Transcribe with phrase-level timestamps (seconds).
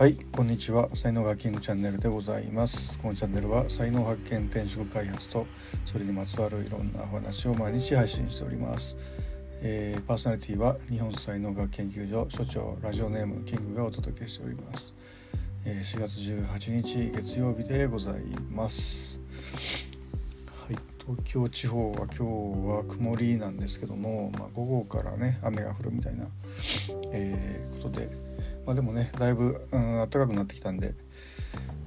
[0.00, 0.88] はいこんにちは。
[0.94, 2.98] 才能学キングチャンネルでございます。
[3.00, 5.46] このチャンネルは才能発見転職開発と
[5.84, 8.96] それにまつわるいろんなお話を毎日配信しております、
[9.60, 14.94] えー、パーソナリティは日本才能学研究所所長ラジオネームキングがお届けしております、
[15.66, 18.14] えー、4月18日月曜日でござい
[18.50, 19.20] ます。
[20.66, 26.24] はい東京地方は今日は曇りなんですけども、まあ、午後からね雨が降るみたいな、
[27.12, 28.29] えー、ことで
[28.70, 30.94] まあ、でもねだいぶ、うん、暖かくなってきたんで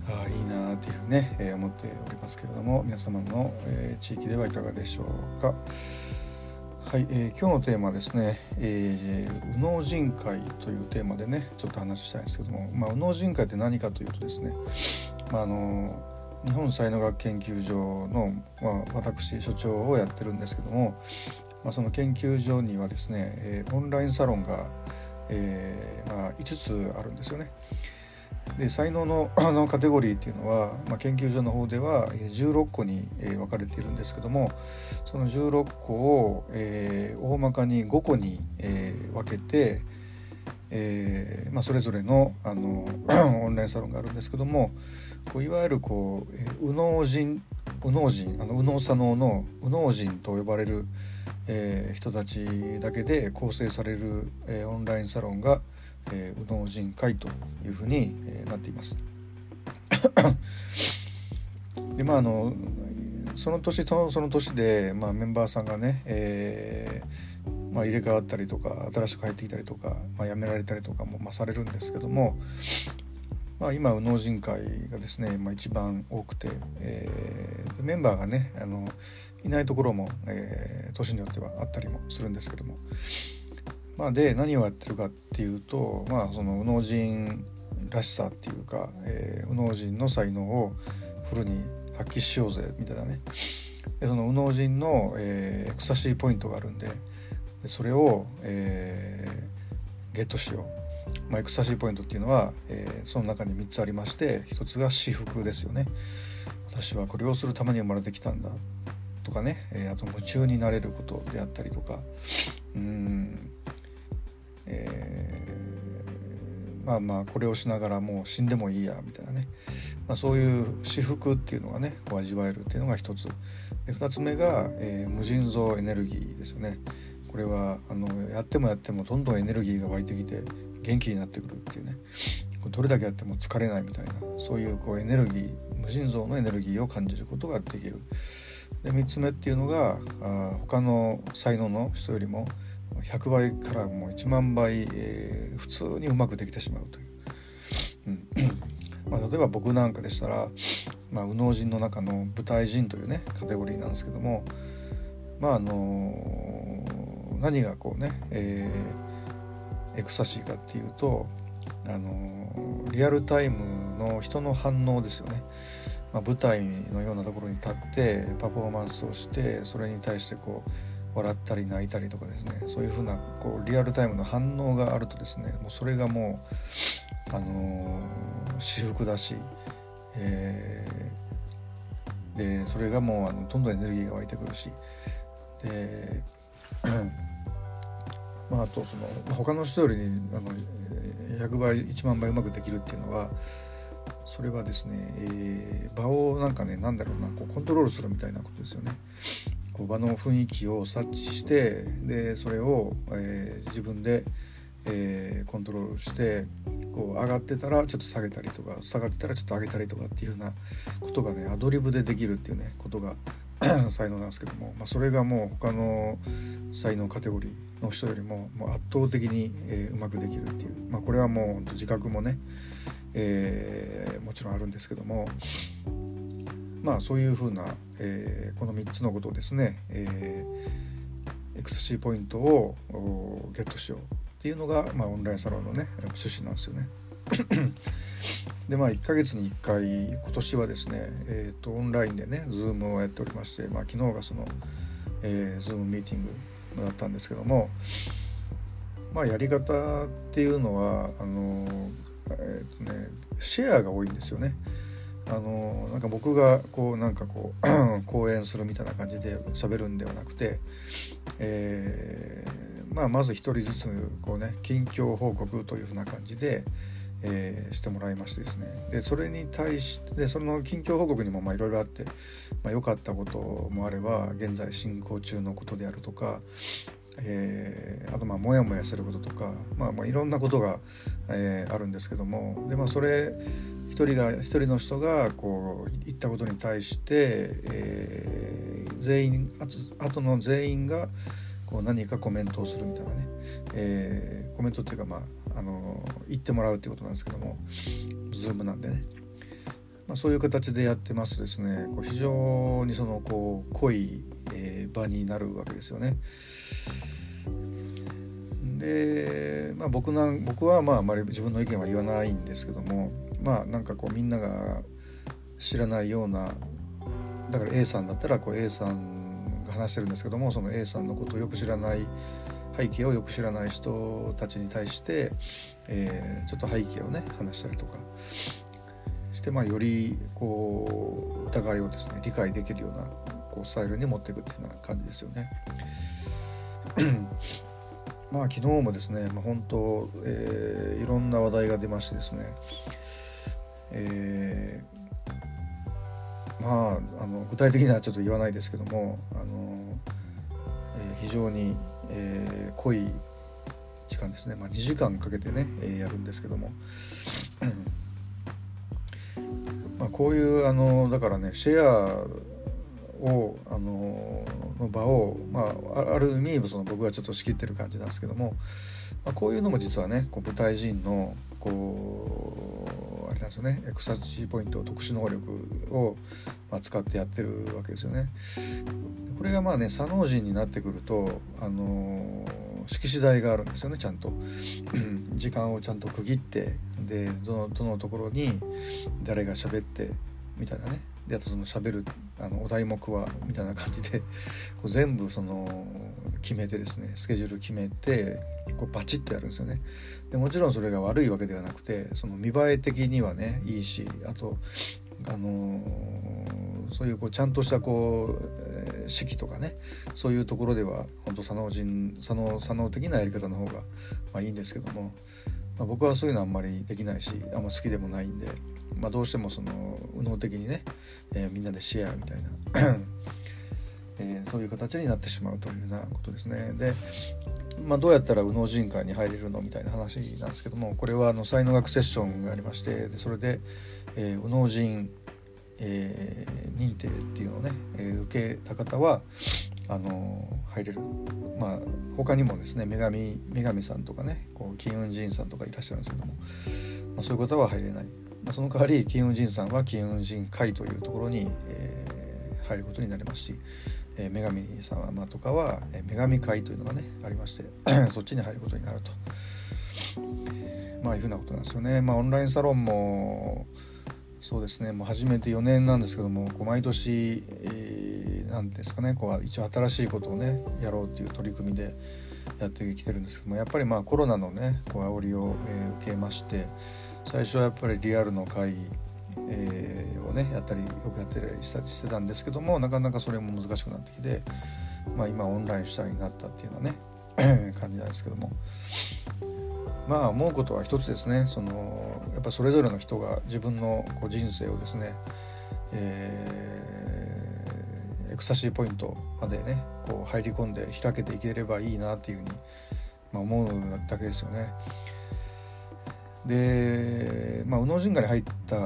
[0.05, 5.05] ああいいなっていうふうにね、えー、思っておりますけれども皆様の、えー、地域ではいかがでしょ
[5.37, 5.55] うか。
[6.81, 14.51] はい、えー、今日のテーマはですね、えー、右脳人会というテーマでねちょっと話したいんですけども、まあ、右脳人会って何かというとですね、
[15.31, 16.03] まあ、あの
[16.43, 21.01] 日本才能学研究所の、まあ、私所長をやってるんですけども、
[21.63, 24.69] まあ、その研究所にはですね、えー、オンラインサロンが
[25.29, 27.47] えー、まあ、5つあるんですよね。
[28.57, 34.51] で才能の あのカテゴリーっていうのは、まあ、研究所の方では16個に分かれているんですけども
[35.05, 39.81] その16個を、えー、大まかに5個に、えー、分けて、
[40.69, 42.85] えーまあ、それぞれのあの
[43.43, 44.71] オンラインサロンがあるんですけども
[45.31, 47.41] こういわゆるこう、えー、右脳人
[47.83, 50.85] 右脳人あの右脳左脳の右脳人と呼ばれる、
[51.47, 55.61] えー、人たちだけで構成される、えー、オンラインサロンが、
[56.11, 57.29] えー、右脳人会と
[57.65, 58.97] いうふうに、えー、なっています。
[61.95, 62.53] でまああの
[63.35, 67.33] その年そのその年で、まあ、メンバーさんがね、えー
[67.73, 72.37] まあ、入れ替わったりとか新しく入ってきたりとか、まあ、辞められたりとかも、まあ、されるんですけども、
[73.63, 74.59] まあ、今右脳人会
[74.91, 76.49] がですね、まあ、一番多くて、
[76.81, 78.89] えー、メンバーがねあの
[79.45, 82.75] いないところも、えー、年によってはあったりもするんですけども、
[83.95, 87.45] まあ、で何をやってるかっていうと、まあ、その右脳人
[87.89, 90.73] らしさっていうか、えー、右脳人の才能を
[91.29, 91.63] フルに
[91.97, 93.21] 発揮しようぜみたいなね。
[94.01, 96.87] でその右脳人の、えー、エクサシーポイントがあるんで
[97.61, 100.82] でそれを、えー、ゲットしよう。
[101.29, 105.87] まあ、エクサシーポイントっていうのは、えー、その中に3つありまして1つが私服ですよね。
[106.69, 108.49] 私はこれをするために生まれてきたんだ
[109.23, 111.99] とかね、えー、あと夢中になれることであったりとか。
[112.75, 113.51] うん。
[114.65, 119.47] えー、まあまあこれをしながらもう死んでもいいやみたいなね、
[120.07, 123.27] まあ、そういう私服っていうのがねこう味わえるっていうのが一つ。
[123.85, 126.79] で2つ目が、え、無尽蔵エネルギーですよね。
[127.33, 130.43] これはあのやってもやってもどんどんエネルギーが湧いてきて
[130.83, 131.97] 元気になってくるっていうね
[132.69, 137.99] どれだけやっても疲れないみたいなそういうこうエネルギー無尽蔵のエネルギーを感じることができる。
[138.83, 142.47] で3つ目っていうのがあ他の才能の人よりも
[143.01, 147.07] 100倍からもう1万倍、えー、普通にうまくできてしまうという。
[148.07, 148.27] うん
[149.09, 150.49] まあ、例えば僕なんかでしたら、
[151.11, 154.43] まあ、右脳人の中の舞台人というねカテゴリーなんですけども
[155.39, 156.62] まああのー、
[157.43, 159.13] 何がこうね、えー
[159.95, 161.27] エクサシーかっていうと
[161.87, 165.43] あのリアルタイムの人の反応ですよね、
[166.13, 170.69] まあ、舞台のようなところに立ってパフォーマンスをしてそれに対してこう
[171.15, 172.63] 笑ったり泣いたりとかですね。
[172.65, 176.43] そういうふうなこうリアルタイムの反応があるとですねもうそれがも
[177.31, 177.99] うあの
[178.57, 179.35] 私服だし、
[180.15, 184.71] えー、でそれがもうあのどんどんエネルギーが湧いてくるし
[185.61, 186.23] で
[188.49, 189.95] まあ、あとその他の人より
[190.33, 190.51] あの
[191.39, 193.29] 100倍1万倍うまくできるっていうのは
[194.25, 198.93] それはですね、えー、場をなんかね何だろうなこうコントロールするみたいなことですよね。
[199.73, 204.23] こう場の雰囲気を察知してでそれを、えー、自分で、
[204.85, 206.45] えー、コントロールして
[206.93, 210.53] こう上がってたらちょっと下げたりとか下がってたらちょっと上げたりとかっていうふうな
[210.99, 213.15] ことがねアドリブでできるっていうねことが
[213.89, 216.19] 才能なんですけども、まあ、それがもう他の
[216.73, 222.37] 才能カテゴリーの人よりももう圧倒的に、え、うまくできるっていう、まあ、これはもう自覚もね、
[223.13, 225.27] えー、もちろんあるんですけども
[226.81, 232.75] まあそういうふうな、えー、この3つのことをですね、えー、エクサシーポイントを
[233.53, 236.89] ゲットしようっていうのが、まあ、オンラインサロンのね趣旨なんですよね。
[238.67, 244.45] でまあ1ヶ月に1回今年はですね、えーと、オンラインでね Zoom をやっておりまして、まあ、昨日がその、
[245.21, 246.29] えー、Zoom ミーティング
[246.81, 247.69] だったんですけども
[249.13, 251.91] まあやり方っていうのはあの、
[252.31, 253.09] えーとね、
[253.39, 254.55] シェアが多いんですよね。
[255.27, 260.59] あのなんか僕がこうなんかこう 講演するみたいな感じで喋るんではなくて、
[261.39, 266.65] えーまあ、まず一人ずつこうね近況報告というふうな感じで、
[267.23, 268.67] えー、してもらいましてですね。
[268.91, 276.41] でそれに対してその近況報告にもいろいろあって良、まあ、かったこともあれば現在進行中のことであるとか、
[277.19, 280.79] えー、あとまあモヤモヤすることとか、まあ、まあいろんなことが、
[281.29, 283.33] えー、あるんですけどもで、まあ、それ
[283.89, 287.13] 一人が一人の人がこう言ったことに対して、
[287.71, 291.09] えー、全員あとあとの全員が
[291.73, 293.27] こう何かコメントをするみたいなね、
[293.73, 295.23] えー、コメントっていうかま
[295.55, 297.57] ああの言ってもらうっていうことなんですけども。
[298.29, 299.03] Zoom なんでね、
[300.07, 301.87] まあ、そういう形でやってますとですね。
[301.95, 304.23] こう非常にそのこう濃い、
[304.53, 306.17] えー、場になるわけですよね。
[308.77, 313.11] で、まあ、僕なん僕はまああまり自分の意見は言わないんですけども。
[313.43, 314.83] まあなんかこうみんなが
[315.57, 316.53] 知らないような
[317.49, 319.12] だから A さんだったらこう A さん
[319.63, 322.05] が話してるんですけどもその A さんのことをよく知らない
[322.75, 325.31] 背景をよく知らない人たちに対して、
[325.87, 327.97] えー、ちょっと背景をね話したりとか
[329.31, 333.05] して、まあ、よりこう疑いをですね理解できるような
[333.51, 335.49] こうスタイルに持っていくっていうような感じですよね。
[338.31, 342.45] まあ昨日もですね、まあ、本当、えー、いろんな話題が出ましてですね
[343.95, 344.92] えー、
[346.63, 349.99] まああの具体的にはちょっと言わないですけどもあの、
[350.97, 351.75] えー、非常に、
[352.09, 353.07] えー、濃い
[354.07, 356.71] 時間ですね、まあ、2時間かけてね、えー、やるんですけども、
[359.99, 362.25] まあ、こういうあのだからねシェア
[363.23, 364.45] をあの
[364.79, 368.53] の場を、まあ、ある意味その僕がちょっと仕切ってる感じなんですけども、
[369.25, 373.81] まあ、こういうのも実はねこう舞台人のこうあれなんですよね。
[373.87, 376.15] エクサシーポイント特殊能力を、
[376.69, 378.29] ま、使ってやってるわけですよね。
[379.35, 382.45] これがまあね左脳人になってくるとあの
[382.85, 384.31] 式次第があるんですよねちゃんと。
[385.33, 388.59] 時間をちゃんと区切ってでどのどのところに
[389.23, 390.11] 誰が喋って
[390.55, 390.99] みたいなね。
[391.27, 392.05] であとその喋る
[392.39, 394.25] あのお題目はみたいな感じでこ
[394.83, 395.87] う全部その
[396.41, 398.39] 決めてですねスケジュール決めて
[398.77, 399.81] こうバチッとやるんですよね
[400.31, 404.57] でもちろんそれが悪いわけではなくてその見栄え的にはねいいしあと
[405.27, 409.77] あのー、そういうこうちゃんとしたこう、えー、式とかね
[410.15, 413.79] そういうところでは本当左脳人左脳左脳的なやり方の方が、ま
[414.35, 415.13] あ、いいんですけども、
[415.77, 418.47] まあ、僕はそういうのあんまりできないしあんま好きでもないんで。
[418.95, 420.83] まあ、どうしてもその右脳的にね、
[421.33, 422.97] えー、みんなでシェアみたいな
[424.19, 426.73] えー、そういう形になってしまうというようなことですね。
[426.73, 426.93] で、
[427.85, 433.59] まあ、どうやったら右脳人会に入れるのみたいな話なんですけどもこれはあの才能学セッションがありましてでそれで、
[434.15, 435.09] えー、右脳人、
[435.79, 439.21] えー、認定っていうのをね、えー、受けた方は
[439.89, 440.99] あの入れる。
[441.59, 441.79] まあ
[442.17, 448.05] 他にもですね女神女神さんとかねこう金運神さんとかいらっしゃるんですけども、まあ、そういう方は入れない。
[448.43, 453.55] まあ、その代わり金運神さんは金運神会というところに、えー、入ることになりますし、
[454.17, 457.65] え、女神様とかは、え、女神会というのがねありまして
[458.09, 459.11] そっちに入ることになると。
[461.03, 462.01] まあいうふうなことなんですよね。
[462.01, 463.67] まあオンラインサロンも
[464.43, 471.95] そうですねもう始めて4年なんですけどもこう毎年、えー、なんですかねこう一応新しいことをねやろうっていう取り組みで
[472.59, 476.67] やってきてるんですけどもやっぱりまあコロナのねこう煽りを、えー、受けまして
[477.23, 478.75] 最初はやっぱりリアルの会、
[479.49, 484.41] えー、をねやったりよくやってたりしてたんですけどもなかなかそれも難しくなってきて、
[485.15, 486.93] まあ、今オンライン主体になったっていうのはね
[487.79, 488.51] 感じなんですけども
[490.07, 495.13] まあ思うことは一つですねそのやっぱそれぞれの人が自分のこう人生をですね、
[495.93, 502.51] えー、エクサシーポイントまでねこう入り込んで開けていければいいなっていうふうに、
[503.31, 503.69] まあ、思う
[504.09, 504.69] だけですよね。
[506.45, 508.77] で、まあ、右脳人がに入った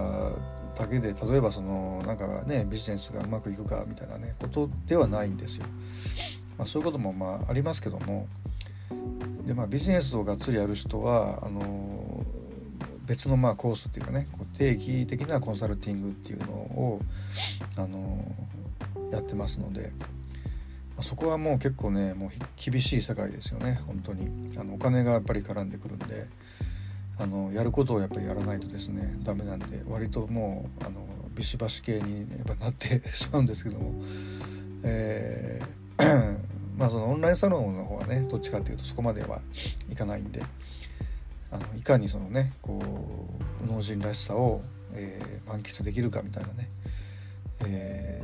[0.77, 5.65] だけで例えばそのなんかねビジネスがうまくいくかみたいなねことではないんですよ。
[6.57, 8.27] まあ、そういうこともまあありますけども
[9.45, 12.23] で、まあ、ビジネスをがっつりやる人はあの
[13.05, 17.01] 別のまあコースっていうかねこう定期的なコンサルティングっていうのを
[17.77, 18.35] あの
[19.11, 19.91] やってますので。
[20.99, 26.25] そこはもう結構ねもう厳しい世界ですよね本当にあのお金がやっぱり絡んでくるんで
[27.19, 31.01] あのやることをやっぱりやらないとですねダメなんで割ともうあの
[31.35, 33.93] ビシバシ系にやっぱなって しまうんですけども、
[34.83, 35.77] えー
[36.77, 39.41] まあそのオンラインサロンの方はねどっちかっていうとそこまでは
[39.91, 40.43] いかないんで
[41.51, 44.61] あのいかにそのねこう右脳人らしさを、
[44.93, 46.69] えー、満喫できるかみたいなね、
[47.65, 48.21] え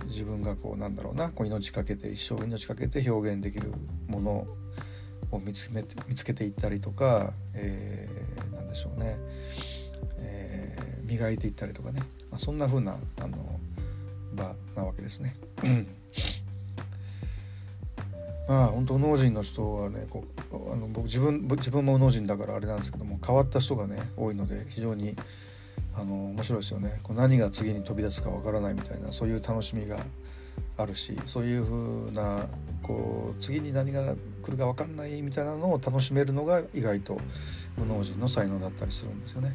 [0.00, 3.72] ー、自分がこうなんだろうなこう命かけて一生命かけて表現できる
[4.08, 4.46] もの
[5.30, 7.93] を見つめ見つけていったりとか、えー、
[8.74, 9.16] でしょうね、
[10.18, 12.00] えー、磨いていったりとかね、
[12.30, 13.60] まあ、そんな風なあの
[14.34, 15.36] 場なわけですね。
[18.46, 25.16] まあ本当農人の人はねこうあの僕自分自分も農人だからあれなんですけども変わった人がね多いので非常に
[25.96, 26.98] あの面白いですよね。
[27.02, 30.04] こう何が次に飛び出すかわからないみたいなそういう楽しみが
[30.76, 32.46] あるしそういう風な
[32.82, 37.18] こう次に何が来るか分かんないみたいなのを楽しめるのが意外と
[37.78, 39.54] 無農人の才能だったりするんですよね。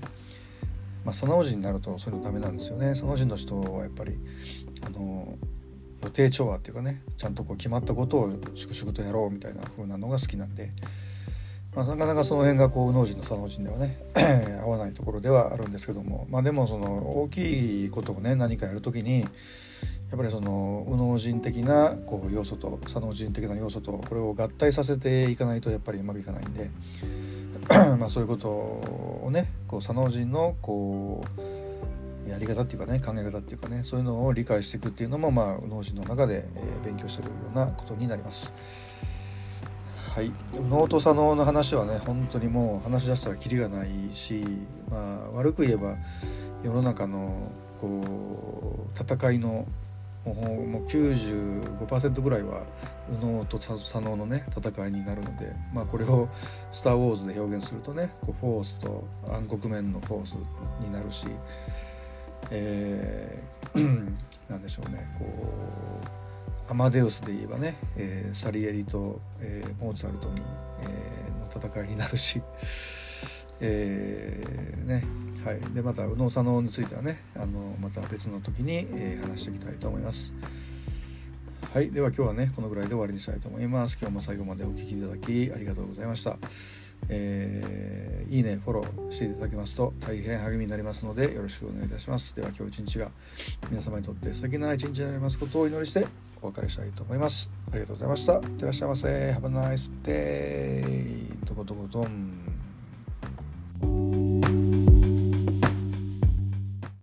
[1.06, 2.90] まあ、佐野人になるとそういうのダメなんですよね。
[2.90, 4.20] 佐野人の人はやっぱり
[4.86, 5.38] あの
[6.04, 10.72] 予定調和っていうかねちゃんとこう決まったことを粛々とやろうみたいな風なのが好きなんで、
[11.76, 13.98] まあ、なかなかその辺がこう右脳人の左脳人ではね
[14.64, 19.28] 合わないところではあるんですけどもまあでもその大きいことをね何かやるときにや
[20.16, 26.70] っぱりその右脳人的なこう要素と左脳人的な要素とこれを合体させていかないとやっぱりうまくいかないんで
[28.00, 31.24] まあそういうことをねこう左脳人のこ
[32.26, 38.54] うやり方っていうかね考え方っていうかねそういうのを理解していくっていうのもまあ右脳人の中で、え勉強してるようなことになります。
[40.14, 44.44] はい、右脳と左脳の話はね本当にもう話し出したらキリがないし、
[44.90, 45.96] まあ、悪く言えば
[46.64, 49.66] 世の中のこう戦いの
[50.26, 52.64] もうもう95%ぐらいは
[53.10, 56.28] 右脳と左脳のね戦いになるので、まあ、これを
[56.72, 60.38] 「スター・ウォーズ」で表現するとねこうフォースと暗黒面のフォース
[60.82, 61.28] になるし、
[62.52, 64.12] えー、
[64.50, 70.42] なんでしょうねこうアマデウスで言えばね、えー、サリエリと、えー、モーツァルトに、
[70.84, 72.42] えー、の戦いになるし、
[73.60, 75.29] えー、ね。
[75.46, 80.34] はい、でまた右脳左脳についてはねあのまた別の時に、えー、話していきたいと思います。
[81.74, 83.98] はい、では今日はねこのぐらいで終わりにしたいと思います。
[84.00, 86.38] 今日も最後までお聴きいただきありがとうございました。
[87.08, 92.36] えー、いいねフォローしていただけますと大変励みになりますのでよろしくお願いいたします。
[92.36, 93.12] では今日一日が
[93.70, 96.06] 皆様にとって素敵な一日になりますことをお祈りして
[96.42, 97.52] お別れしたいと思います。
[97.72, 98.36] ありがとうございました。
[98.36, 99.08] いってらっしゃいませ。
[99.08, 101.46] Have a nice day.
[101.46, 102.49] どこどこどん。